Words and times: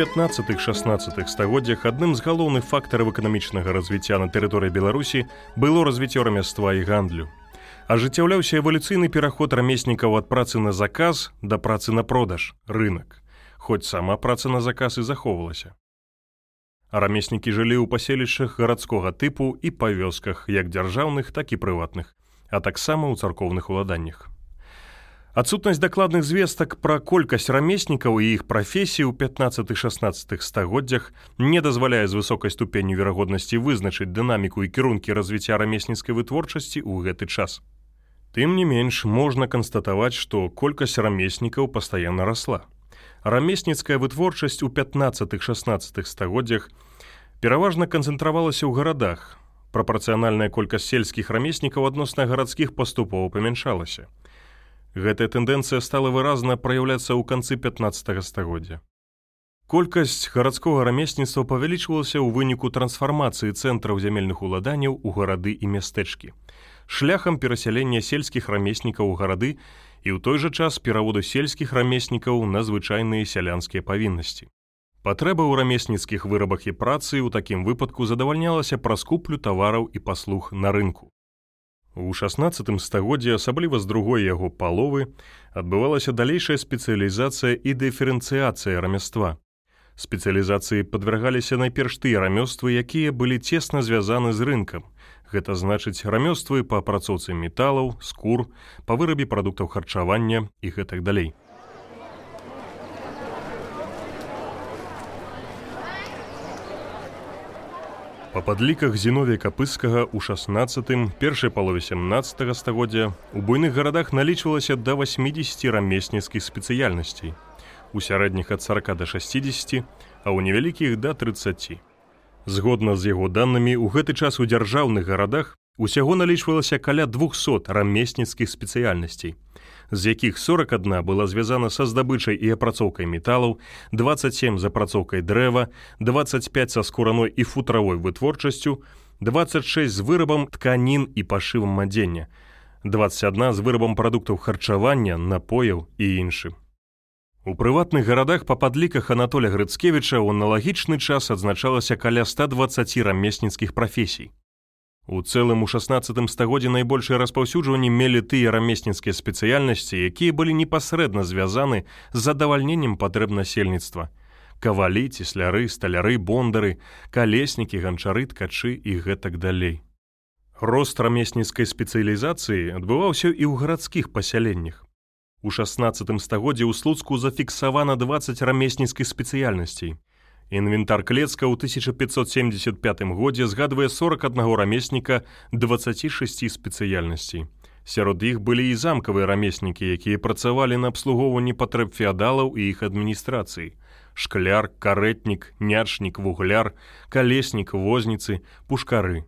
15-16 0.00 1.28
стагоддзях 1.28 1.84
адным 1.84 2.14
з 2.16 2.24
галоўных 2.24 2.64
фактараў 2.64 3.10
эканамічнага 3.12 3.68
развіцця 3.76 4.16
на 4.16 4.32
тэрыторыі 4.32 4.72
Беларусі 4.72 5.26
было 5.60 5.84
развіццё 5.84 6.24
рамяства 6.24 6.72
і 6.72 6.86
гандлю. 6.88 7.28
Ажыццяўляўся 7.84 8.64
эвалюцыйны 8.64 9.12
пераход 9.12 9.52
рамеснікаў 9.52 10.16
ад 10.16 10.30
працы 10.32 10.56
на 10.56 10.72
заказ 10.72 11.28
да 11.42 11.60
працы 11.60 11.92
на 11.92 12.00
продаж 12.00 12.56
рынок, 12.64 13.20
хоць 13.60 13.84
сама 13.84 14.16
праца 14.16 14.48
на 14.48 14.64
заказ 14.64 14.96
і 14.96 15.04
захоўвалася. 15.04 15.76
Рамеснікі 16.88 17.52
жылі 17.52 17.84
ў 17.84 17.92
паселішчах 17.92 18.56
гарадскога 18.56 19.12
тыпу 19.12 19.52
і 19.60 19.68
па 19.68 19.92
вёсках 19.92 20.48
як 20.48 20.72
дзяржаўных, 20.72 21.28
так 21.28 21.52
і 21.52 21.60
прыватных, 21.60 22.16
а 22.48 22.64
таксама 22.64 23.12
ў 23.12 23.20
царкоўных 23.20 23.68
уладаннях. 23.68 24.29
Адсутнасць 25.30 25.78
дакладных 25.78 26.24
звестак 26.26 26.72
пра 26.82 26.98
колькасць 26.98 27.52
рамеснікаў 27.54 28.18
і 28.18 28.34
іх 28.34 28.40
прафесій 28.50 29.06
у 29.06 29.12
15-16 29.14 30.42
стагоддзях 30.42 31.12
не 31.38 31.60
дазваляе 31.62 32.08
з 32.10 32.18
высокай 32.18 32.50
ступенню 32.50 32.98
верагоднасці 32.98 33.62
вызначыць 33.62 34.10
дынаміку 34.10 34.66
і 34.66 34.70
кірункі 34.74 35.14
развіцця 35.14 35.54
рамесніцкай 35.62 36.18
вытворчасці 36.18 36.82
ў 36.82 37.06
гэты 37.06 37.30
час. 37.30 37.62
Тым 38.34 38.58
не 38.58 38.66
менш 38.66 39.04
можна 39.06 39.46
канстатаваць, 39.46 40.18
што 40.18 40.50
колькасць 40.50 40.98
рамеснікаў 40.98 41.70
пастаянна 41.70 42.26
расла. 42.26 42.66
Рамесніцкая 43.22 44.02
вытворчасць 44.02 44.66
у 44.66 44.68
15-16 44.74 46.10
стагоддзях 46.10 46.74
пераважна 47.38 47.86
канцэнтравалася 47.86 48.66
ў 48.66 48.74
гарадах. 48.74 49.38
Прапарцыянальная 49.70 50.50
колькасць 50.50 50.90
сельскіх 50.90 51.30
рамеснікаў 51.30 51.86
адносна 51.86 52.26
гарадскіх 52.26 52.74
паступова 52.74 53.30
памяншалася. 53.30 54.10
Гэтая 54.94 55.28
тэндэнцыя 55.30 55.78
стала 55.78 56.10
выразна 56.10 56.56
праяўляцца 56.58 57.14
ў 57.14 57.22
канцы 57.22 57.54
15 57.54 58.24
стагоддзя. 58.26 58.82
Колькасць 59.70 60.26
гарадскога 60.34 60.82
рамесніцтва 60.82 61.44
павялічвалася 61.46 62.18
ў 62.18 62.34
выніку 62.34 62.74
трансфармацыі 62.74 63.54
цэнтраў 63.54 64.02
зямельных 64.02 64.42
уладанняў 64.42 64.98
у 64.98 65.14
гарады 65.14 65.54
і 65.54 65.70
мястэчкі. 65.70 66.34
Шляхам 66.90 67.38
перасялення 67.38 68.02
сельскіх 68.02 68.50
рамеснікаў 68.50 69.06
у 69.06 69.14
гарады 69.14 69.62
і 70.02 70.10
ў 70.10 70.18
той 70.18 70.42
жа 70.42 70.50
час 70.50 70.82
пераводу 70.82 71.22
сельскіх 71.22 71.70
рамеснікаў 71.70 72.42
на 72.50 72.66
звычайныя 72.66 73.22
сялянскія 73.22 73.86
павіннасці. 73.86 74.50
Патрэба 75.06 75.46
ў 75.46 75.62
рамесніцкіх 75.62 76.26
вырабах 76.26 76.66
і 76.66 76.74
працы 76.74 77.22
ў 77.22 77.30
такім 77.30 77.62
выпадку 77.62 78.10
задавальнялася 78.10 78.74
праз 78.74 79.06
куплю 79.06 79.38
тавараў 79.38 79.86
і 79.86 80.02
паслуг 80.02 80.50
на 80.50 80.74
рынку. 80.74 81.14
У 82.00 82.14
16 82.14 82.80
стагоддзе, 82.80 83.34
асабліва 83.34 83.78
з 83.78 83.84
другой 83.84 84.24
яго 84.24 84.48
паловы, 84.48 85.12
адбывалася 85.52 86.16
далейшая 86.16 86.56
спецыялізацыя 86.56 87.60
і 87.60 87.74
дыферэнцыяцыя 87.76 88.80
рамяства. 88.80 89.36
Спецыялізацыі 90.00 90.88
падвяргаліся 90.88 91.60
найперш 91.60 92.00
тыя 92.00 92.24
рамёствы, 92.24 92.72
якія 92.80 93.12
былі 93.12 93.36
цесна 93.36 93.84
звязаны 93.84 94.32
з 94.32 94.48
рынкам. 94.48 94.88
Гэта 95.28 95.52
значыць 95.52 96.08
рамёствы 96.08 96.64
па 96.64 96.80
апрацоўцы 96.80 97.36
металаў, 97.36 98.00
скур, 98.00 98.48
па 98.88 98.96
вырабе 98.96 99.28
прадуктаў 99.28 99.68
харчавання 99.68 100.48
і 100.64 100.72
гэтак 100.72 101.04
далей. 101.04 101.36
Па 108.30 108.38
падліках 108.46 108.94
зіновія 108.94 109.42
капыскага 109.42 110.04
ў 110.06 110.22
16 110.22 111.18
першай 111.18 111.50
палове 111.50 111.80
17 111.82 112.54
стагоддзя 112.54 113.10
у 113.34 113.42
буйных 113.42 113.74
гарадах 113.74 114.12
налічвалася 114.14 114.76
да 114.78 114.94
80 114.94 115.64
рамесніцкіх 115.74 116.38
спецыяльнасцей. 116.38 117.34
У 117.90 117.98
сярэдніх 117.98 118.54
ад 118.54 118.62
40 118.62 118.94
да 119.02 119.06
60, 119.10 119.82
а 120.22 120.30
ў 120.30 120.46
невялікіх 120.46 120.94
да 121.02 121.10
30. 121.18 121.82
Згодна 122.46 122.94
з 122.94 123.10
яго 123.10 123.26
данымі, 123.26 123.74
у 123.74 123.90
гэты 123.90 124.14
час 124.14 124.38
у 124.38 124.46
дзяржаўных 124.46 125.10
гарадах 125.10 125.58
усяго 125.74 126.14
налічвалася 126.14 126.78
каля 126.78 127.10
200 127.10 127.66
рамесніцкіх 127.66 128.46
спецыяльнасцей 128.46 129.34
з 129.90 130.06
якіх 130.06 130.38
41 130.38 131.02
была 131.04 131.26
звязана 131.26 131.70
са 131.70 131.86
здабычай 131.86 132.36
і 132.36 132.54
апрацоўкай 132.54 133.06
металаў, 133.06 133.58
27 133.92 134.58
з 134.58 134.64
апрацоўкай 134.64 135.22
дрэва, 135.22 135.68
25 136.00 136.70
са 136.70 136.82
скураной 136.82 137.32
і 137.36 137.44
футравой 137.44 137.96
вытворчасцю, 137.96 138.82
26 139.20 139.92
з 139.94 140.00
вырабам 140.00 140.46
тканін 140.46 141.08
і 141.14 141.22
пашывам 141.22 141.80
адзення, 141.80 142.26
21 142.84 143.52
з 143.52 143.60
вырабам 143.60 143.94
прадуктаў 143.94 144.36
харчавання, 144.36 145.18
напояў 145.18 145.86
і 145.98 146.06
іншым. 146.16 146.54
У 147.44 147.54
прыватных 147.56 148.04
гарадах 148.04 148.44
па 148.44 148.54
падліках 148.54 149.10
Анатоля 149.10 149.48
Грыцкевіча 149.48 150.20
ў 150.20 150.36
аналагічны 150.36 151.00
час 151.00 151.30
адзначалася 151.32 151.96
каля 151.96 152.24
120 152.28 153.00
рамесніцкіх 153.00 153.72
прафесій. 153.72 154.28
У 155.06 155.22
цэлым 155.22 155.62
у 155.62 155.66
16 155.66 156.30
стагоддзе 156.30 156.68
найбольшае 156.68 157.18
распаўсюджванне 157.18 157.90
мелі 157.90 158.20
тыя 158.20 158.52
рамесніцкія 158.54 159.14
спецыяльнасці, 159.16 159.96
якія 159.96 160.32
былі 160.32 160.54
непасрэдна 160.54 161.24
звязаны 161.24 161.84
з 162.12 162.18
задавальненнем 162.20 162.96
патрэб 162.96 163.30
насельніцтва. 163.30 164.10
Кавалі, 164.60 165.08
цесляры, 165.08 165.68
сталяры, 165.72 166.18
бондары, 166.18 166.76
калеснікі, 167.10 167.80
ганчары, 167.80 168.26
ткачы 168.28 168.76
і 168.76 169.00
гэтак 169.00 169.40
далей. 169.40 169.80
Рост 170.60 171.00
рамесніцкай 171.00 171.64
спецыялізацыі 171.64 172.76
адбываўся 172.76 173.32
і 173.32 173.44
ў 173.48 173.56
гарадскіх 173.56 174.12
пасяленнях. 174.12 174.84
У 175.40 175.48
16 175.48 176.20
стагоддзе 176.20 176.68
ў 176.68 176.76
слуцку 176.76 177.16
зафіксавана 177.16 177.96
20 177.96 178.44
рамесніцкіх 178.44 179.08
спецыяльнасцей. 179.08 179.96
Інвентар 180.50 181.04
клецка 181.06 181.46
ў 181.46 181.54
1575 181.54 183.06
годзе 183.14 183.46
згадвае 183.46 183.86
41 183.86 184.34
рамесніка 184.58 185.22
26 185.54 186.50
спецыяльнасцей. 186.50 187.46
Сярод 187.86 188.22
іх 188.22 188.42
былі 188.42 188.66
і 188.70 188.74
замкавыя 188.74 189.30
рамеснікі, 189.30 189.86
якія 189.86 190.18
працавалі 190.18 190.74
на 190.74 190.90
абслугоўванні 190.90 191.54
патрэб 191.54 191.94
феадалаў 191.94 192.58
і 192.58 192.66
іх 192.66 192.82
адміністрацыі. 192.82 193.78
Шкляр, 194.14 194.74
карэтнік, 194.82 195.54
нячнік, 195.62 196.18
вугляр, 196.18 196.74
калеснік, 197.08 197.70
возніцы, 197.70 198.42
пушкары. 198.66 199.22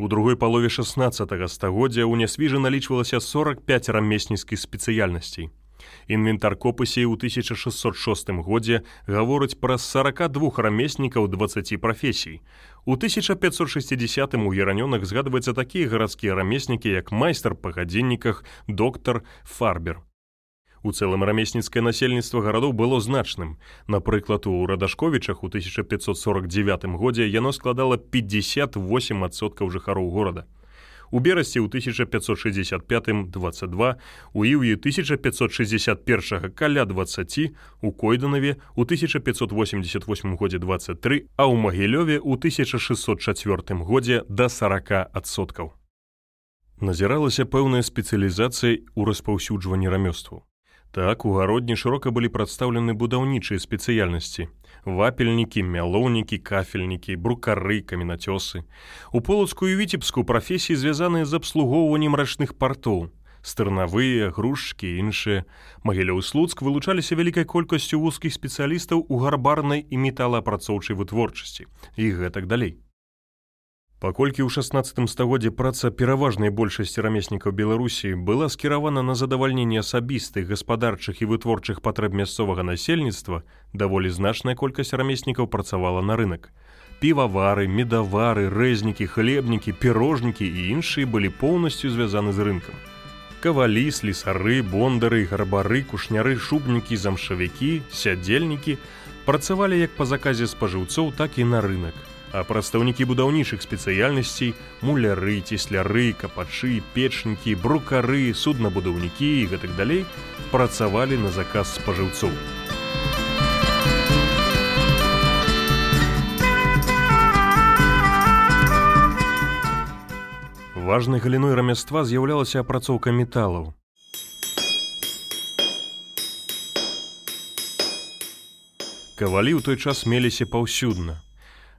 У 0.00 0.08
другой 0.08 0.40
палове 0.40 0.72
16 0.72 1.28
стагоддзя 1.28 2.08
ў 2.08 2.16
нясвіжы 2.16 2.56
налічвалася 2.56 3.20
45 3.20 3.92
рамесніцкіх 3.92 4.56
спецыяльнасцей. 4.56 5.52
Інвентар 6.06 6.56
копысей 6.56 7.04
ў 7.04 7.16
1606 7.16 8.30
годзе 8.42 8.82
гаворыць 9.06 9.58
пра 9.58 9.78
42 9.78 10.52
рамеснікаў 10.56 11.28
20 11.28 11.80
прафесій. 11.80 12.40
У 12.84 12.94
1560 12.94 14.34
у 14.34 14.50
геранёнах 14.50 15.04
згадваецца 15.04 15.52
такія 15.52 15.88
гарадскія 15.88 16.34
рамеснікі, 16.34 16.88
як 16.88 17.12
майстар 17.12 17.54
па 17.54 17.70
гадзінніках, 17.70 18.44
доктар, 18.68 19.22
фарбер. 19.44 20.02
У 20.82 20.90
цэлым 20.90 21.22
рамесніцкае 21.22 21.82
насельніцтва 21.86 22.42
гарадоў 22.42 22.72
было 22.74 22.98
значным. 22.98 23.58
Напрыклад, 23.86 24.46
у 24.50 24.66
радашковічах 24.66 25.44
у 25.44 25.46
1549 25.46 26.84
годзе 26.98 27.28
яно 27.28 27.52
складала 27.52 27.96
58соткаў 27.96 29.70
жыхароў 29.70 30.10
горада 30.10 30.46
у 31.12 31.20
берасці 31.20 31.60
ў 31.60 31.68
1565 31.68 33.30
22 33.30 33.96
у 34.32 34.44
іўі 34.48 34.72
1561 34.80 36.50
каля 36.56 36.84
20 36.84 37.52
у 37.80 37.92
койданаве 37.92 38.56
у 38.74 38.82
1588 38.82 40.36
годзе 40.36 40.58
23 40.58 41.28
а 41.36 41.44
ў 41.46 41.54
магілёве 41.60 42.16
ў 42.18 42.32
1604 42.40 43.84
годзе 43.84 44.24
да 44.28 44.48
40 44.48 45.12
адсоткаў. 45.12 45.76
Назіралася 46.80 47.44
пэўная 47.44 47.84
спецыялізацыя 47.84 48.80
ў 48.96 49.00
распаўсюджванні 49.06 49.92
рамёству 49.92 50.42
так 50.92 51.24
у 51.24 51.32
гародні 51.32 51.76
шырока 51.76 52.12
былі 52.12 52.28
прадстаўлены 52.28 52.92
будаўнічыя 52.92 53.58
спецыяльнасці 53.58 54.48
вапельнікі, 54.84 55.62
мялоўнікі, 55.62 56.38
кафельнікі, 56.38 57.16
брукары, 57.16 57.80
каменацёсы. 57.82 58.64
У 59.12 59.20
полацкую 59.20 59.76
віцебскую 59.76 60.24
прафесіі 60.26 60.76
звязаныя 60.76 61.24
з 61.24 61.34
абслугоўваннем 61.34 62.16
рачных 62.16 62.58
партоў. 62.58 63.10
Стырнавыя, 63.42 64.30
грушкі 64.30 64.86
і 64.86 64.98
іншыя. 65.02 65.44
Магілёў 65.82 66.22
слуцк 66.22 66.62
вылучаліся 66.62 67.18
вялікай 67.18 67.44
колькасцю 67.44 67.98
вузкіх 67.98 68.34
спецыялістаў 68.34 69.02
у 69.08 69.18
гарбарнай 69.18 69.82
і 69.82 69.96
металаапрацоўчай 69.98 70.94
вытворчасці 70.94 71.66
і 71.96 72.04
гэтак 72.22 72.46
далей. 72.46 72.78
Паколькі 74.02 74.42
ў 74.42 74.50
16 74.50 74.98
стагоддзе 75.10 75.50
праца 75.54 75.88
пераважнай 75.94 76.50
большасці 76.50 77.04
рамеснікаў 77.06 77.52
Беларусі 77.54 78.08
была 78.28 78.48
скіравана 78.50 79.02
на 79.06 79.14
задавальненне 79.14 79.78
асабістых 79.78 80.48
гаспадарчых 80.48 81.20
і 81.22 81.28
вытворчых 81.30 81.78
патрэб 81.84 82.16
мясцовага 82.18 82.66
насельніцтва, 82.66 83.44
даволі 83.70 84.10
значная 84.10 84.58
колькасць 84.58 84.90
рамеснікаў 84.98 85.46
працавала 85.46 86.02
на 86.02 86.16
рынок. 86.18 86.50
Півавары, 86.98 87.68
медавары, 87.70 88.50
рэзнікі, 88.50 89.06
хлебнікі, 89.06 89.70
пірожнікі 89.78 90.50
і 90.50 90.64
іншыя 90.74 91.06
былі 91.06 91.30
поўнасцю 91.30 91.94
звязаны 91.94 92.34
з 92.34 92.42
рынкам. 92.42 92.74
Кавалі, 93.38 93.86
слесары, 93.94 94.66
бондары, 94.66 95.28
гарбары, 95.30 95.86
кушняры, 95.86 96.34
шубнікі, 96.42 96.98
замшавікі, 96.98 97.70
сядзельнікі, 97.94 98.80
працавалі 99.30 99.78
як 99.78 99.94
па 99.94 100.10
заказе 100.10 100.50
спажыўцоў, 100.50 101.14
так 101.14 101.38
і 101.38 101.46
на 101.54 101.62
рынок. 101.62 101.94
А 102.32 102.44
прадстаўнікі 102.48 103.04
будаўнічых 103.04 103.60
спецыяльнасцей, 103.60 104.54
муляры, 104.80 105.44
цесляры, 105.44 106.16
капачы, 106.16 106.80
печнікі, 106.96 107.54
брукары, 107.60 108.32
суднабудаўнікі 108.32 109.30
і 109.42 109.48
гэтак 109.52 109.76
далей 109.76 110.06
працавалі 110.48 111.20
на 111.20 111.28
заказ 111.28 111.76
спажыўцоў. 111.76 112.32
Важнай 120.92 121.20
галіной 121.20 121.52
рамяства 121.54 122.00
з'яўлялася 122.08 122.64
апрацоўка 122.64 123.12
металаў. 123.12 123.76
Кавалі 129.20 129.52
ў 129.56 129.60
той 129.62 129.76
час 129.76 130.02
меліся 130.08 130.48
паўсюдна. 130.48 131.20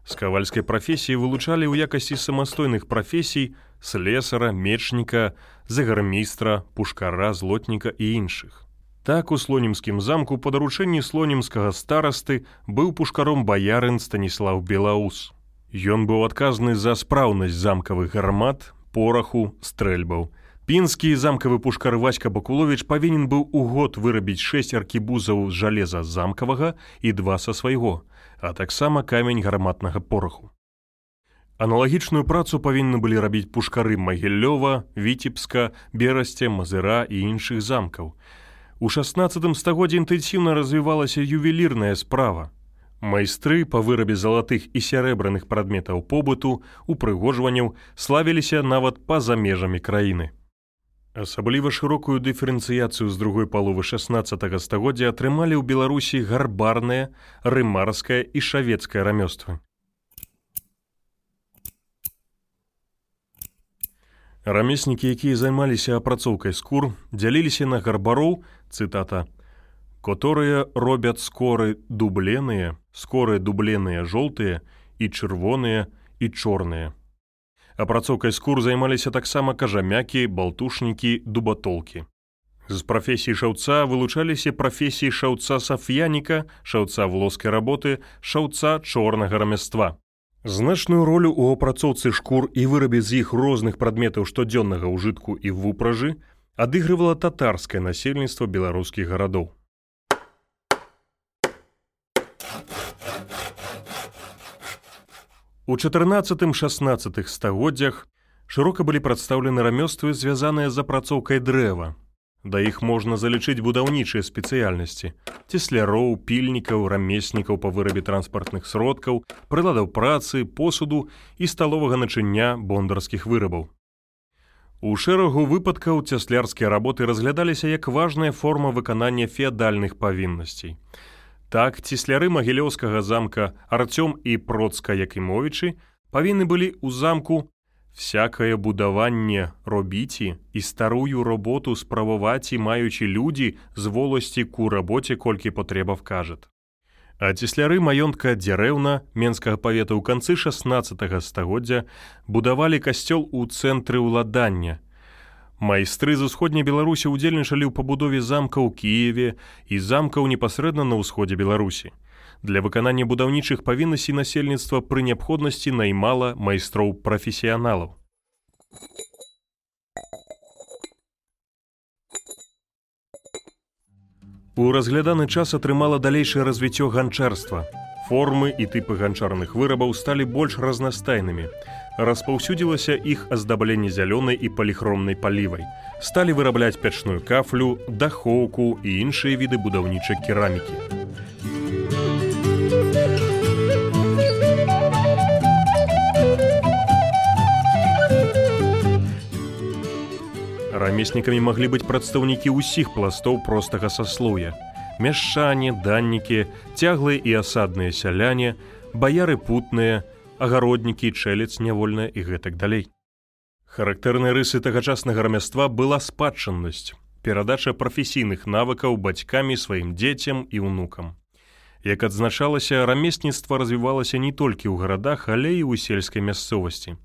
З 0.04 0.20
кавальскай 0.20 0.64
прафесіі 0.68 1.16
вылучалі 1.16 1.64
ў 1.72 1.88
якасці 1.88 2.20
самастойных 2.20 2.92
прафесій 2.92 3.56
слесара, 3.80 4.52
мечніка, 4.52 5.32
загармейстра, 5.68 6.64
пушкара, 6.76 7.34
злотніка 7.34 7.96
і 7.98 8.14
іншых. 8.20 8.68
Так 9.04 9.32
у 9.32 9.38
слонімскім 9.38 10.00
замку 10.00 10.38
па 10.40 10.52
даручэнні 10.52 11.02
слонімскага 11.04 11.72
старасты 11.76 12.44
быў 12.68 12.92
пушкаром 12.96 13.44
баярын 13.44 14.00
Станіслав 14.00 14.64
Белаус. 14.64 15.32
Ён 15.72 16.08
быў 16.08 16.24
адказны 16.24 16.76
за 16.76 16.96
спраўнасць 16.96 17.56
замкавых 17.60 18.16
гармат, 18.16 18.72
пораху, 18.92 19.56
стрэльбаў. 19.60 20.32
Пінскі 20.66 21.10
замкавы 21.20 21.60
пушкар 21.60 21.98
Васька 22.00 22.30
Бакулович 22.32 22.88
павінен 22.88 23.28
быў 23.28 23.50
у 23.52 23.68
год 23.68 23.98
вырабіць 24.00 24.40
шэсць 24.40 24.72
аркібузаў 24.80 25.52
з 25.52 25.60
жалеза 25.60 26.04
замкавага 26.08 26.70
і 27.04 27.12
два 27.12 27.36
са 27.36 27.52
свайго, 27.52 28.08
а 28.40 28.54
таксама 28.56 29.04
камень 29.04 29.44
гарматнага 29.44 30.00
пораху. 30.00 30.52
Аналагічную 31.60 32.24
працу 32.24 32.62
павінны 32.64 32.96
былі 33.04 33.20
рабіць 33.20 33.52
пушкары 33.52 34.00
Магіллёва, 34.00 34.88
Віцебска, 34.96 35.76
Берасце, 35.92 36.48
Мазыра 36.48 37.04
і 37.12 37.20
іншых 37.20 37.60
замкаў. 37.60 38.16
У 38.80 38.88
16 38.88 39.44
стагоддзе 39.60 40.00
інтэнсіўна 40.00 40.54
развівалася 40.56 41.20
ювелірная 41.20 41.92
справа. 42.00 42.52
Майстры 43.02 43.66
па 43.68 43.84
вырабе 43.84 44.16
залатых 44.16 44.72
і 44.72 44.80
сярэбраных 44.80 45.44
прадметаў 45.52 46.00
побыту, 46.08 46.64
упрыгожванняў 46.88 47.76
славіліся 48.00 48.64
нават 48.64 49.04
па-за 49.04 49.36
межамі 49.36 49.84
краіны. 49.84 50.32
Асабліва 51.14 51.70
шырокую 51.70 52.18
дыферэнцыяцыю 52.26 53.06
з 53.06 53.18
другой 53.22 53.46
паловы 53.46 53.84
16 53.86 54.34
стагоддзя 54.58 55.14
атрымалі 55.14 55.54
ў 55.54 55.62
Беларусі 55.62 56.26
гарбарнае, 56.26 57.14
рымарскае 57.46 58.26
і 58.26 58.42
шавецкае 58.42 59.06
рамёствы. 59.06 59.62
Рамеснікі, 64.42 65.14
якія 65.14 65.38
займаліся 65.38 66.02
апрацоўкай 66.02 66.58
скур, 66.58 66.90
дзяліліся 67.14 67.70
на 67.70 67.78
гарбароў, 67.78 68.42
цытата, 68.74 69.30
«Которыя 70.02 70.66
робяць 70.74 71.22
скоры 71.22 71.78
дубленыя, 71.94 72.74
скорыя 72.92 73.38
дубленыя 73.38 74.02
жоўтыя 74.04 74.66
і 74.98 75.14
чырвоныя 75.14 75.86
і 76.20 76.34
чорныя. 76.34 76.92
Апрацоўкай 77.78 78.32
скур 78.32 78.62
займаліся 78.62 79.12
таксама 79.12 79.54
кажамякі, 79.54 80.28
балтушнікі, 80.28 81.22
дубатолкі. 81.26 82.06
З 82.70 82.82
прафесій 82.84 83.36
шаўца 83.36 83.84
вылучаліся 83.86 84.54
прафесіі 84.56 85.12
шаўца 85.12 85.60
саф'яніка, 85.60 86.46
шаўца 86.64 87.06
волоскай 87.06 87.52
работы, 87.52 87.98
шаўца 88.22 88.80
чорнага 88.80 89.38
рамяства. 89.38 89.98
Значную 90.44 91.04
ролю 91.06 91.32
ў 91.32 91.56
апрацоўцы 91.56 92.12
шкур 92.12 92.52
і 92.54 92.68
вырабе 92.68 93.02
з 93.02 93.24
іх 93.24 93.34
розных 93.34 93.80
прадметаў 93.80 94.28
штодзённага 94.28 94.88
ўжытку 94.92 95.36
і 95.40 95.52
вупражы 95.52 96.16
адыгрывала 96.56 97.16
татарскае 97.16 97.82
насельніцтва 97.82 98.48
беларускіх 98.48 99.08
гарадоў. 99.08 99.52
У 105.66 105.78
14-16 105.78 107.28
стагоддзях 107.28 108.08
шырока 108.52 108.84
былі 108.84 109.00
прадстаўлены 109.00 109.64
рамёствы, 109.64 110.12
звязаныя 110.12 110.68
з 110.70 110.84
апрацоўкай 110.84 111.40
дрэва, 111.40 111.96
Да 112.44 112.60
іх 112.60 112.82
можна 112.84 113.16
залічыць 113.16 113.64
будаўнічыя 113.64 114.20
спецыяльнасці: 114.28 115.14
цесляроў, 115.48 116.20
пільнікаў, 116.28 116.84
рамеснікаў 116.92 117.56
па 117.64 117.72
вырабе 117.72 118.04
транспартных 118.04 118.68
сродкаў, 118.68 119.24
прыладаў 119.48 119.88
працы, 119.88 120.44
посуду 120.44 121.08
і 121.40 121.48
сталовага 121.48 121.96
начыння 121.96 122.60
бондарскіх 122.60 123.24
вырабаў. 123.24 123.72
У 124.84 125.00
шэрагу 125.00 125.48
выпадкаў 125.48 126.04
цяслярскія 126.04 126.68
работы 126.68 127.08
разглядаліся 127.08 127.72
як 127.72 127.88
важная 127.88 128.36
форма 128.36 128.76
выканання 128.76 129.32
феадальных 129.32 129.96
павіннасцей. 129.96 130.76
Так 131.54 131.76
цесляры 131.86 132.34
магілёўскага 132.34 133.06
замка 133.06 133.54
Арцём 133.70 134.18
і 134.26 134.38
Процка 134.42 134.94
Якімовічы 134.98 135.78
павінны 136.10 136.50
былі 136.50 136.74
ў 136.82 136.90
замку 136.90 137.54
всякое 137.94 138.58
будаванне 138.58 139.54
робіці 139.62 140.34
і 140.34 140.62
старую 140.66 141.22
роботу 141.22 141.76
справаваці 141.78 142.58
маючы 142.58 143.06
людзі 143.06 143.54
з 143.78 143.86
воласці 143.86 144.50
ку 144.50 144.66
рабоце 144.74 145.14
колькі 145.14 145.54
патрэба 145.54 145.94
вкажат. 145.94 146.50
А 147.22 147.38
цесляры 147.38 147.78
маёнтка 147.78 148.34
дзярэўна 148.34 149.06
менскага 149.14 149.62
павета 149.62 149.94
ў 149.94 150.02
канцы 150.02 150.34
16 150.34 151.06
стагоддзя 151.22 151.86
будавалі 152.26 152.82
касцёл 152.82 153.30
у 153.30 153.46
цэнтры 153.46 154.02
ўладання. 154.02 154.82
Майстры 155.64 156.18
з 156.20 156.28
усходняй 156.28 156.68
беларусі 156.68 157.08
ўдзельнічалі 157.08 157.64
ў 157.64 157.72
пабудове 157.72 158.20
замка 158.20 158.60
ў 158.60 158.68
Киеве 158.76 159.40
і 159.72 159.80
замкаў 159.80 160.28
непасрэдна 160.28 160.84
на 160.84 161.00
ўсходзе 161.00 161.40
беларусі. 161.40 161.96
Для 162.44 162.60
выканання 162.60 163.08
будаўнічых 163.08 163.64
павіннасцей 163.64 164.12
насельніцтва 164.12 164.84
пры 164.84 165.08
неабходнасці 165.08 165.72
наймала 165.72 166.36
майстроў 166.36 166.92
прафесіяналаў. 167.08 167.96
У 174.60 174.68
разгляданы 174.76 175.32
час 175.32 175.56
атрымала 175.56 176.04
далейшае 176.04 176.44
развіццё 176.44 176.92
ганчарства. 176.92 177.64
Формы 178.14 178.54
і 178.62 178.66
тыпы 178.70 178.94
ганчарных 178.94 179.56
вырабаў 179.58 179.90
сталі 179.98 180.28
больш 180.30 180.60
разнастайнымі. 180.62 181.48
Распаўсюдзілася 181.98 182.94
іх 182.94 183.24
аздабленне 183.34 183.90
зялёнай 183.90 184.38
і 184.38 184.52
паліхромнай 184.54 185.18
палівай. 185.18 185.66
Сталі 185.98 186.36
вырабляць 186.38 186.78
пячную 186.78 187.26
кафлю, 187.26 187.80
дахоўку 187.90 188.78
і 188.86 189.02
іншыя 189.02 189.34
віды 189.34 189.58
будаўнічай 189.58 190.22
керамікі. 190.28 190.78
рамеснікамі 200.84 201.40
маглі 201.50 201.72
быць 201.74 201.88
прадстаўнікі 201.90 202.54
ўсіх 202.60 202.94
пластоў 202.94 203.42
простага 203.42 203.90
саслоя. 203.90 204.54
Мяшчане, 205.00 205.72
даннікі, 205.84 206.46
цяглыя 206.78 207.18
і 207.18 207.34
асадныя 207.42 207.92
сяляне, 207.92 208.54
баяры 208.94 209.38
путныя, 209.38 210.04
агароднікі, 210.38 211.12
чэлец 211.12 211.58
нявольная 211.60 212.08
і 212.14 212.22
гэтак 212.22 212.58
далей. 212.58 212.86
Характэрнай 213.66 214.38
рысы 214.38 214.62
тагачаснага 214.62 215.26
рамяства 215.26 215.66
была 215.68 215.98
спадчыннасць, 215.98 216.94
перадача 217.26 217.74
прафесійных 217.74 218.46
навыкаў 218.46 219.02
бацькамі 219.02 219.58
сваім 219.58 219.98
дзецям 219.98 220.46
і 220.52 220.62
ўнукам. 220.62 221.18
Як 221.84 222.04
адзначалася, 222.04 222.86
рамесніцтва 222.86 223.58
развівалася 223.58 224.22
не 224.22 224.32
толькі 224.32 224.70
ў 224.70 224.78
гарадах, 224.78 225.28
але 225.28 225.58
і 225.58 225.64
ў 225.68 225.76
сельскай 225.76 226.22
мясцовасці. 226.22 226.96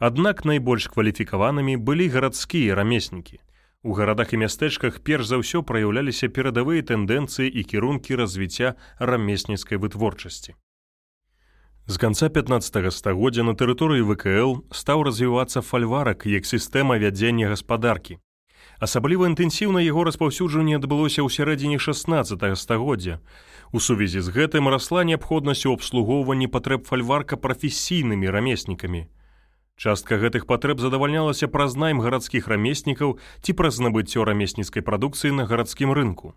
Аднак 0.00 0.42
найбольш 0.48 0.88
кваліфікаванымі 0.90 1.76
былі 1.76 2.08
гарадскія 2.08 2.74
рамеснікі. 2.74 3.38
У 3.84 3.92
гарадах 3.92 4.32
і 4.32 4.40
мястэчках 4.40 5.04
перш 5.04 5.28
за 5.28 5.36
ўсё 5.36 5.60
праяўляліся 5.60 6.32
перадавыя 6.32 6.80
тэндэнцыі 6.88 7.52
і 7.52 7.62
кірункі 7.68 8.16
развіцця 8.16 8.80
рамесніцкай 8.96 9.76
вытворчасці. 9.76 10.56
З 11.84 11.96
канца 12.00 12.32
15 12.32 12.88
стагоддзя 12.88 13.44
на 13.44 13.52
тэрыторыі 13.52 14.08
ВКЛ 14.08 14.64
стаў 14.72 15.04
развівацца 15.04 15.60
фальварак 15.60 16.24
як 16.24 16.48
сістэма 16.48 16.96
вядзення 16.96 17.52
гаспадаркі. 17.52 18.16
Асабліва 18.80 19.28
інтэнсіўна 19.28 19.84
яго 19.84 20.08
распаўсюджанне 20.08 20.80
адбылося 20.80 21.20
ў 21.20 21.28
сярэдзіне 21.28 21.76
16 21.76 22.40
стагоддзя. 22.56 23.20
У 23.68 23.84
сувязі 23.84 24.24
з 24.24 24.32
гэтым 24.32 24.72
расла 24.72 25.04
неабходнасць 25.04 25.68
у 25.68 25.76
абслугоўванні 25.76 26.48
патрэб 26.48 26.88
фальварка 26.88 27.36
прафесійнымі 27.36 28.32
рамеснікамі. 28.32 29.04
Частка 29.76 30.16
гэтых 30.22 30.46
патрэб 30.46 30.78
задавальнялася 30.78 31.48
праз 31.50 31.74
найм 31.74 31.98
гарадскіх 32.00 32.46
рамеснікаў 32.46 33.18
ці 33.42 33.52
праз 33.58 33.82
набыццё 33.82 34.24
рамесніцкай 34.24 34.86
прадукцыі 34.86 35.34
на 35.34 35.46
гарадскім 35.50 35.90
рынку. 35.92 36.34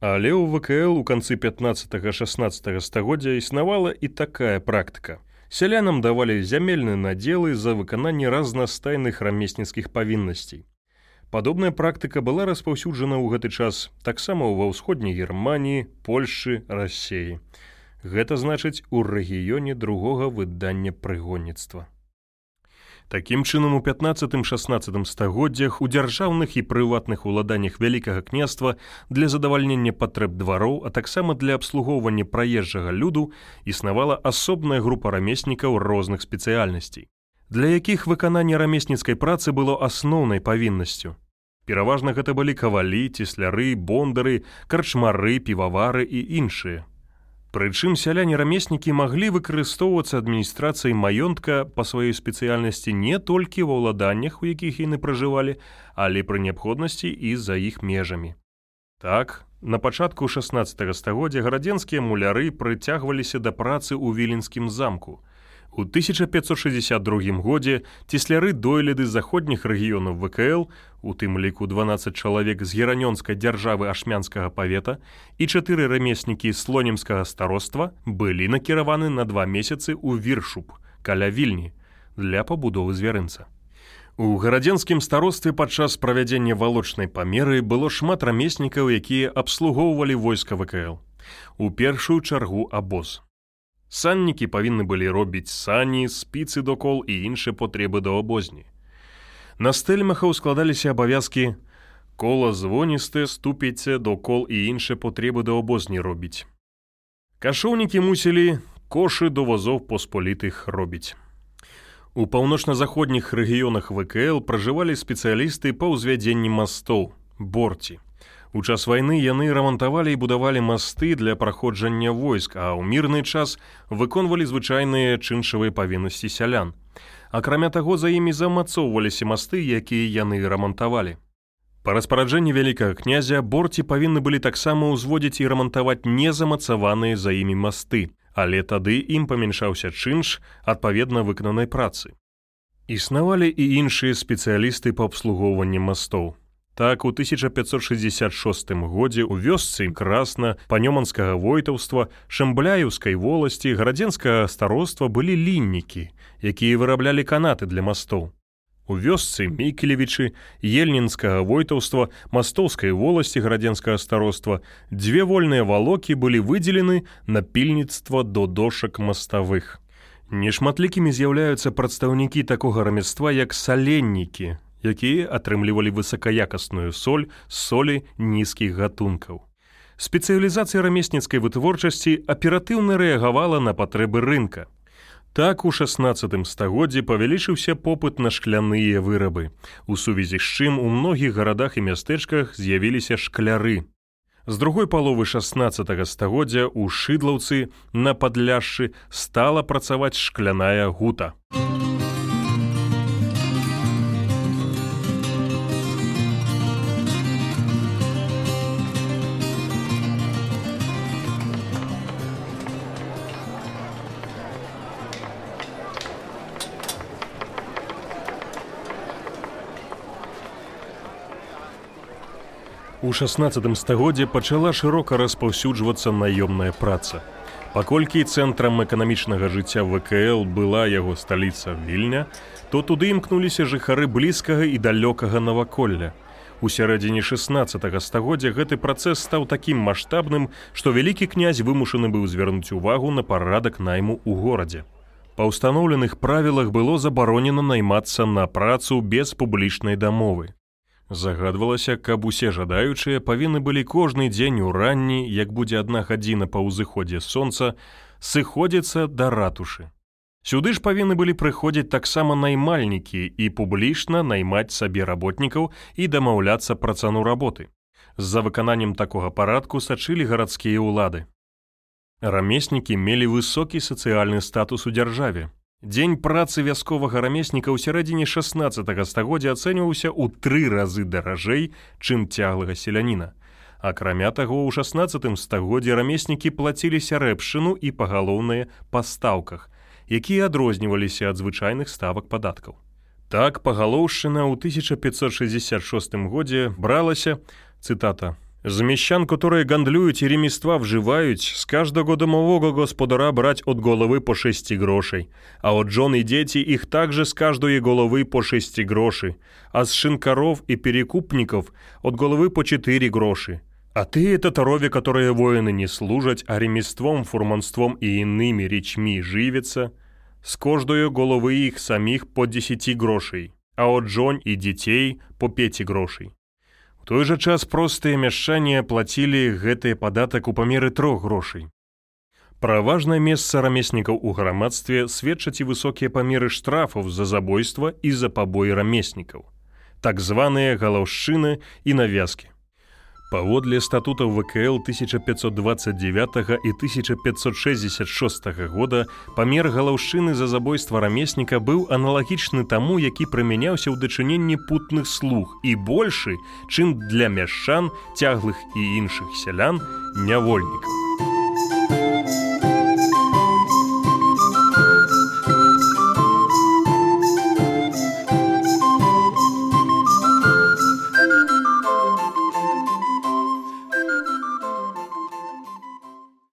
Але 0.00 0.34
ў 0.34 0.44
ВКЛ 0.52 0.98
у 0.98 1.04
канцы 1.08 1.38
15-16 1.40 2.80
стагоддзя 2.82 3.38
існавала 3.38 3.94
і 3.94 4.08
такая 4.08 4.60
практыка. 4.60 5.22
Сялянам 5.48 6.02
давалі 6.02 6.42
зямельны 6.42 6.96
надзелы 7.00 7.54
за 7.54 7.72
выкананне 7.78 8.28
разнастайных 8.28 9.22
рамесніцкіх 9.22 9.88
павіннасцей. 9.94 10.66
Падобная 11.30 11.70
практыка 11.70 12.20
была 12.20 12.44
распаўсюджана 12.50 13.16
ў 13.16 13.30
гэты 13.34 13.48
час 13.48 13.90
таксама 14.02 14.50
ва 14.52 14.68
ўсходняй 14.74 15.14
Геррманіі, 15.14 15.86
Польшы, 16.02 16.66
рассеі. 16.68 17.38
Гэта 18.02 18.36
значыць 18.36 18.82
у 18.90 19.02
рэгіёне 19.06 19.74
другога 19.74 20.28
выдання 20.28 20.92
прыгонніцтва. 20.92 21.86
Такім 23.08 23.44
чынам 23.44 23.74
у 23.74 23.78
15-16 23.78 25.04
стагоддзях 25.06 25.78
у 25.80 25.86
дзяржаўных 25.86 26.56
і 26.58 26.62
прыватных 26.66 27.22
уладаннях 27.22 27.78
вялікага 27.78 28.22
княства 28.22 28.74
для 29.10 29.28
задавальнення 29.28 29.92
патрэб 29.92 30.34
двароў, 30.34 30.82
а 30.82 30.90
таксама 30.90 31.34
для 31.34 31.54
абслугоўвання 31.54 32.24
праезжага 32.24 32.90
люду 32.90 33.30
існавала 33.64 34.18
асобная 34.24 34.80
група 34.80 35.14
рамеснікаў 35.14 35.78
розных 35.78 36.26
спецыяльнасцей, 36.26 37.06
для 37.48 37.78
якіх 37.78 38.10
выкананне 38.10 38.58
рамесніцкай 38.58 39.14
працы 39.14 39.54
было 39.54 39.78
асноўнай 39.78 40.42
павіннасцю. 40.42 41.14
Пераважна 41.66 42.10
гэта 42.10 42.34
былі 42.34 42.58
кавалі, 42.58 43.06
цесляры, 43.14 43.78
бондары, 43.78 44.42
карчмары, 44.66 45.38
півавары 45.38 46.02
і 46.02 46.26
іншыя. 46.42 46.82
Прычым 47.56 47.94
сяляне-рамеснікі 47.96 48.92
маглі 48.92 49.30
выкарыстоўвацца 49.32 50.18
адміністрацыяй 50.20 50.92
маёнтка 50.92 51.54
па 51.64 51.86
сваёй 51.88 52.12
спецыяльнасці 52.12 52.92
не 52.92 53.16
толькі 53.30 53.64
ва 53.70 53.78
ўладаннях, 53.80 54.42
у 54.42 54.48
якіх 54.52 54.80
яны 54.84 54.98
пражывалі, 55.00 55.54
але 55.96 56.20
пры 56.20 56.36
неабходнасці 56.44 57.08
і 57.08 57.32
за 57.40 57.56
іх 57.56 57.80
межамі. 57.80 58.34
Так, 59.00 59.48
на 59.62 59.80
пачатку 59.80 60.28
16 60.28 60.84
стагоддзя 61.00 61.40
гарадзенскія 61.48 62.04
муляры 62.04 62.52
прыцягваліся 62.52 63.40
да 63.40 63.56
працы 63.56 63.96
ў 63.96 64.12
віленскім 64.20 64.68
замку. 64.68 65.24
У 65.76 65.84
1562 65.84 67.36
годзе 67.44 67.82
цесляры 68.08 68.56
дойліды 68.56 69.04
заходніх 69.04 69.68
рэгіёнаў 69.68 70.16
ВКЛ, 70.16 70.72
у 71.04 71.12
тым 71.12 71.36
ліку 71.36 71.68
12 71.68 72.16
чалавек 72.16 72.64
з 72.64 72.72
геранёнскай 72.80 73.36
дзяржавы 73.36 73.92
ашмянскага 73.92 74.48
павета 74.48 74.96
і 75.36 75.44
чатыры 75.44 75.84
рамеснікі 75.92 76.56
слонімскага 76.56 77.28
староства 77.28 77.92
былі 78.06 78.48
накіраваны 78.48 79.12
на 79.12 79.28
два 79.28 79.44
месяцы 79.44 79.92
ў 79.92 80.16
віршуп 80.16 80.72
каля 81.04 81.28
вільні 81.28 81.76
для 82.16 82.40
пабудовы 82.40 82.96
звярынца. 82.96 83.44
У 84.16 84.40
гарадзенскім 84.40 85.04
старостве 85.04 85.52
падчас 85.52 86.00
правядзення 86.00 86.56
валочнай 86.56 87.04
памеры 87.04 87.60
было 87.60 87.92
шмат 87.92 88.24
рамеснікаў, 88.24 88.88
якія 88.88 89.28
абслугоўвалі 89.28 90.16
войска 90.16 90.56
ВКЛ. 90.56 90.96
У 91.60 91.68
першую 91.68 92.24
чаргу 92.24 92.64
абоз. 92.72 93.25
Саннікі 93.88 94.46
павінны 94.50 94.82
былі 94.82 95.08
робіць 95.08 95.48
сані, 95.48 96.08
спіцы 96.08 96.62
докол 96.62 97.04
і 97.06 97.22
іншыя 97.30 97.54
патрэбы 97.54 98.02
да 98.02 98.18
абозні. 98.18 98.66
На 99.58 99.70
стэльмахаў 99.72 100.34
складаліся 100.34 100.90
абавязкі 100.90 101.54
кола 102.16 102.52
звоністы, 102.52 103.26
ступіце, 103.26 103.98
докол 103.98 104.46
і 104.50 104.66
іншыя 104.66 104.98
патрэбы 104.98 105.46
да 105.46 105.54
абозні 105.54 106.00
робіць. 106.00 106.46
Кашоўнікі 107.38 108.00
мусілі 108.00 108.58
кошы 108.88 109.30
до 109.30 109.44
вазоў 109.44 109.80
посполітых 109.86 110.66
робіць. 110.66 111.14
У 112.16 112.26
паўночна-заходніх 112.26 113.32
рэгіёнах 113.36 113.92
ВКЛ 113.92 114.40
пражывалі 114.40 114.96
спецыялісты 114.96 115.76
па 115.76 115.92
ўзвядзенні 115.92 116.48
мастоў, 116.48 117.12
борці. 117.38 118.00
У 118.52 118.62
час 118.62 118.86
вайны 118.86 119.18
яны 119.18 119.52
рамантавалі 119.52 120.12
і 120.12 120.20
будавалі 120.22 120.60
масты 120.60 121.14
для 121.14 121.36
праходжання 121.36 122.12
войск, 122.12 122.56
а 122.56 122.72
ў 122.76 122.82
мірны 122.86 123.22
час 123.22 123.58
выконвалі 123.90 124.46
звычайныя 124.46 125.18
чыншавыя 125.18 125.74
павіннасці 125.74 126.28
сялян. 126.28 126.74
Акрамя 127.30 127.70
таго, 127.70 127.96
за 127.96 128.08
імі 128.08 128.32
замацоўваліся 128.32 129.26
масты, 129.26 129.60
якія 129.60 130.24
яны 130.24 130.40
рамантавалі. 130.46 131.16
Па 131.86 131.92
распараджэнні 131.94 132.50
вялікага 132.50 132.94
князя 132.98 133.42
борці 133.42 133.82
павінны 133.86 134.18
былі 134.18 134.38
таксама 134.42 134.90
ўзводзіць 134.94 135.38
і 135.42 135.50
рамантаваць 135.52 136.02
незамацаваныя 136.02 137.14
за 137.14 137.30
імі 137.30 137.54
масты, 137.66 138.10
але 138.34 138.62
тады 138.62 138.98
ім 139.02 139.26
памяншаўся 139.30 139.90
чынш 139.90 140.38
адпаведна 140.64 141.22
выкананай 141.22 141.70
працы. 141.70 142.14
Існавалі 142.86 143.46
і 143.50 143.64
іншыя 143.82 144.14
спецыялісты 144.18 144.92
па 144.98 145.06
абслугоўванні 145.10 145.78
мастоў. 145.78 146.34
Так 146.76 147.06
у 147.06 147.08
1566 147.08 148.70
годзе 148.84 149.24
ў 149.24 149.40
вёсцы 149.40 149.88
красна 149.96 150.60
панёманскага 150.68 151.32
войтаўства 151.40 152.12
шамбляюўскай 152.28 153.16
воласці 153.16 153.72
гарадзенскага 153.80 154.44
староства 154.44 155.08
былі 155.08 155.32
ліннікі, 155.40 156.12
якія 156.44 156.76
выраблялі 156.76 157.24
канаты 157.24 157.64
для 157.64 157.80
мастоў. 157.80 158.28
У 158.84 158.92
вёсцы 158.92 159.48
мікелевічы 159.48 160.36
ельнінскага 160.60 161.40
войтаўства 161.48 162.12
мастоўскай 162.28 162.92
воласці 162.92 163.40
гарадзенскага 163.40 163.96
староства 163.96 164.60
дзве 164.92 165.24
вольныя 165.24 165.64
валокі 165.64 166.12
былі 166.12 166.44
выдзелены 166.44 167.08
на 167.24 167.40
пільніцтва 167.40 168.20
до 168.20 168.44
дошак 168.44 169.00
маставых. 169.00 169.80
Нешматлікімі 170.28 171.08
з'яўляюцца 171.08 171.72
прадстаўнікі 171.72 172.44
такога 172.44 172.84
рамяства 172.84 173.32
як 173.32 173.56
саленнікі, 173.56 174.60
якія 174.86 175.26
атрымлівалі 175.28 175.90
высакаякасную 175.98 176.92
соль 176.92 177.26
з 177.48 177.56
солі 177.56 177.96
нізкіх 178.18 178.78
гатункаў. 178.78 179.42
Спецыялізацыя 179.96 180.84
рамесніцкай 180.84 181.40
вытворчасці 181.40 182.28
аператыўна 182.28 183.00
рэагавала 183.00 183.60
на 183.60 183.72
патрэбы 183.72 184.20
рынка. 184.20 184.66
Так 185.32 185.64
у 185.64 185.72
16 185.72 186.46
стагоддзі 186.48 187.02
павялічыўся 187.08 187.74
попыт 187.76 188.20
на 188.20 188.32
шкляныя 188.32 189.00
вырабы, 189.04 189.50
у 189.86 189.96
сувязі 189.96 190.40
з 190.40 190.48
чым 190.48 190.78
у 190.80 190.88
многіх 190.88 191.36
гарадах 191.36 191.76
і 191.76 191.84
мястэчках 191.92 192.56
з'явіліся 192.56 193.20
шкляры. 193.20 193.84
З 194.46 194.58
другой 194.58 194.86
паловы 194.86 195.26
16 195.26 196.08
стагоддзя 196.08 196.70
ў 196.70 196.88
шыдлаўцы 196.88 197.68
на 197.92 198.14
падляшшы 198.14 198.92
стала 199.10 199.60
працаваць 199.60 200.16
шкляная 200.16 200.88
гута. 200.88 201.34
У 223.06 223.12
16 223.12 223.78
стагоддзе 223.78 224.26
пачала 224.26 224.72
шырока 224.74 225.16
распаўсюджвацца 225.16 226.10
наёмная 226.10 226.72
праца. 226.74 227.20
Паколькі 227.70 228.24
цэнтрам 228.26 228.82
эканамічнага 228.82 229.46
жыцця 229.46 229.84
ВКЛ 229.86 230.42
была 230.42 230.88
яго 230.90 231.14
сталіца 231.14 231.76
вільня, 231.86 232.26
то 232.72 232.82
туды 232.82 233.12
імкнуліся 233.14 233.62
жыхары 233.62 234.10
блізкага 234.10 234.66
і 234.66 234.82
далёкага 234.82 235.38
наваколля. 235.38 236.10
У 236.58 236.66
сярэдзіне 236.66 237.22
16 237.22 237.86
стагоддзя 238.02 238.50
гэты 238.50 238.74
працэс 238.74 239.22
стаў 239.22 239.46
такім 239.46 239.86
маштабным, 239.86 240.50
што 240.74 240.90
вялікі 240.90 241.30
князь 241.30 241.62
вымушаны 241.62 242.10
быў 242.10 242.26
звярнуць 242.26 242.74
увагу 242.74 243.14
на 243.14 243.22
парадак 243.22 243.78
найму 243.78 244.18
ў 244.26 244.34
горадзе. 244.34 244.82
Па 245.38 245.46
ўстаноўленых 245.46 246.18
правілах 246.18 246.74
было 246.74 246.98
забаронена 246.98 247.62
наймацца 247.62 248.26
на 248.26 248.50
працу 248.50 248.98
без 248.98 249.30
публічнай 249.30 249.94
дамовы. 249.94 250.55
Загадвалася, 251.10 251.96
каб 251.96 252.24
усе 252.26 252.50
жадаючыя 252.50 253.20
павінны 253.22 253.60
былі 253.62 253.84
кожны 253.84 254.26
дзень 254.28 254.58
у 254.60 254.72
ранні, 254.74 255.22
як 255.30 255.52
будзе 255.52 255.78
адна 255.78 256.02
гадзіна 256.02 256.50
па 256.50 256.58
ўзыходзе 256.66 257.20
сонца, 257.22 257.76
сыходзіцца 258.18 259.06
да 259.06 259.30
ратушы. 259.30 259.90
Сюды 260.42 260.72
ж 260.74 260.82
павінны 260.82 261.14
былі 261.14 261.34
прыходзіць 261.38 261.90
таксама 261.90 262.34
наймальнікі 262.34 263.22
і 263.22 263.48
публічна 263.50 264.22
наймаць 264.22 264.74
сабе 264.74 265.06
работнікаў 265.06 265.70
і 265.94 266.06
дамаўляцца 266.06 266.74
пра 266.74 266.94
цану 266.94 267.22
работы. 267.22 267.70
З-за 268.16 268.42
выкананнем 268.42 268.94
такога 268.94 269.30
парадку 269.30 269.78
сачылі 269.78 270.26
гарадскія 270.26 270.82
ўлады. 270.82 271.26
Рамеснікі 272.22 272.96
мелі 272.96 273.26
высокі 273.30 273.78
сацыяльны 273.78 274.40
статус 274.40 274.86
у 274.86 274.90
дзяржаве, 274.90 275.50
Дзень 275.86 276.16
працы 276.18 276.66
вясковага 276.66 277.20
рамесніка 277.22 277.70
ў 277.70 277.78
сярэдзіне 277.78 278.26
16 278.26 278.88
стагоддзя 279.06 279.52
ацэньваўся 279.54 280.10
ў 280.10 280.34
тры 280.42 280.66
разы 280.66 281.06
даражэй, 281.06 281.70
чым 282.02 282.26
цяглага 282.26 282.74
селяніна. 282.74 283.28
Акрамя 283.78 284.32
таго, 284.34 284.66
у 284.66 284.72
16 284.74 285.38
стагоддзе 285.38 285.94
рамеснікі 285.94 286.50
плаціліся 286.58 287.22
рэпшыну 287.22 287.78
і 287.78 287.94
пагалоўныя 287.94 288.66
па 288.90 289.06
стаўках, 289.06 289.70
якія 290.10 290.50
адрозніваліся 290.50 291.30
ад 291.30 291.38
звычайных 291.38 291.86
ставак 291.86 292.26
падаткаў. 292.26 292.74
Так 293.30 293.62
пагалоўшчына 293.62 294.42
ў 294.42 294.58
1566 294.58 296.18
годзе 296.26 296.74
бралася 296.74 297.38
цытата 297.78 298.34
З 298.68 298.82
мясчан, 298.82 299.26
которые 299.30 299.62
гандлююць 299.62 300.22
і 300.26 300.28
ремества 300.28 300.76
вжываюць, 300.82 301.54
з 301.54 301.64
каждого 301.70 302.16
домового 302.16 302.72
господара 302.72 303.30
брать 303.30 303.62
от 303.64 303.78
головы 303.78 304.20
по 304.20 304.34
шести 304.34 304.74
грошей, 304.74 305.28
а 305.62 305.72
от 305.72 305.90
жон 305.90 306.16
и 306.16 306.24
дети 306.24 306.58
их 306.58 306.86
также 306.86 307.24
с 307.24 307.32
каждой 307.32 307.78
головы 307.78 308.24
по 308.24 308.42
шести 308.42 308.82
гроши, 308.82 309.36
а 309.70 309.84
с 309.84 309.92
шинкаров 309.92 310.64
и 310.66 310.74
перекупников 310.74 311.72
от 312.02 312.16
головы 312.16 312.50
по 312.50 312.64
четыре 312.64 313.08
гроши. 313.08 313.60
А 313.94 314.04
ты 314.04 314.34
это 314.34 314.50
тарове, 314.50 314.90
которые 314.90 315.30
воины 315.30 315.70
не 315.70 315.86
служать, 315.86 316.44
а 316.48 316.58
ремеством, 316.58 317.22
фурманством 317.22 317.94
и 318.00 318.18
иными 318.18 318.64
речми 318.64 319.22
живется, 319.22 319.92
с 320.42 320.56
каждой 320.56 321.08
головы 321.08 321.54
их 321.54 321.78
самих 321.78 322.26
по 322.26 322.46
десяти 322.46 322.94
грошей, 322.94 323.52
а 323.76 323.86
от 323.86 324.08
жон 324.08 324.38
и 324.38 324.56
детей 324.56 325.20
по 325.38 325.48
пяти 325.48 325.84
грошей 325.84 326.35
той 327.06 327.24
жа 327.24 327.36
час 327.38 327.62
простыя 327.70 328.18
мяшчане 328.18 328.82
плацілі 328.82 329.54
гэты 329.62 329.94
падатак 329.94 330.48
у 330.50 330.52
памеры 330.52 330.90
трох 330.90 331.22
грошай. 331.22 331.68
Пра 332.58 332.80
важнае 332.82 333.20
месца 333.22 333.62
рамеснікаў 333.62 334.18
у 334.18 334.34
грамадстве 334.34 335.06
сведчаць 335.06 335.62
і 335.62 335.68
высокія 335.70 336.10
памеры 336.10 336.50
штрафаў 336.50 337.06
за 337.06 337.24
забойства 337.30 337.94
і 338.02 338.10
за 338.10 338.28
пабой 338.28 338.74
рамеснікаў, 338.74 339.46
так 340.02 340.18
званыя 340.18 340.74
галаўшчыны 340.74 341.62
і 341.84 341.94
навязкі. 341.94 342.50
Паводле 343.30 343.80
статутаў 343.80 344.30
ВКЛ 344.30 344.78
1529 344.86 346.36
і 346.64 346.70
1566 346.70 348.46
года 348.70 349.06
памер 349.34 349.68
галаўшчыны 349.68 350.34
за 350.34 350.46
забойства 350.46 351.00
рамесніка 351.00 351.58
быў 351.58 351.90
аналагічны 351.90 352.62
таму, 352.64 352.98
які 353.02 353.26
прымяняўся 353.26 353.90
ў 353.90 353.98
дачыненні 353.98 354.62
путных 354.70 355.10
слуг 355.10 355.58
і 355.66 355.74
большы, 355.74 356.38
чым 356.70 356.94
для 357.10 357.26
мяшчан, 357.26 357.90
цяглых 358.14 358.54
і 358.78 358.82
іншых 359.02 359.26
сялян 359.42 359.82
нявольнікаў. 360.14 361.25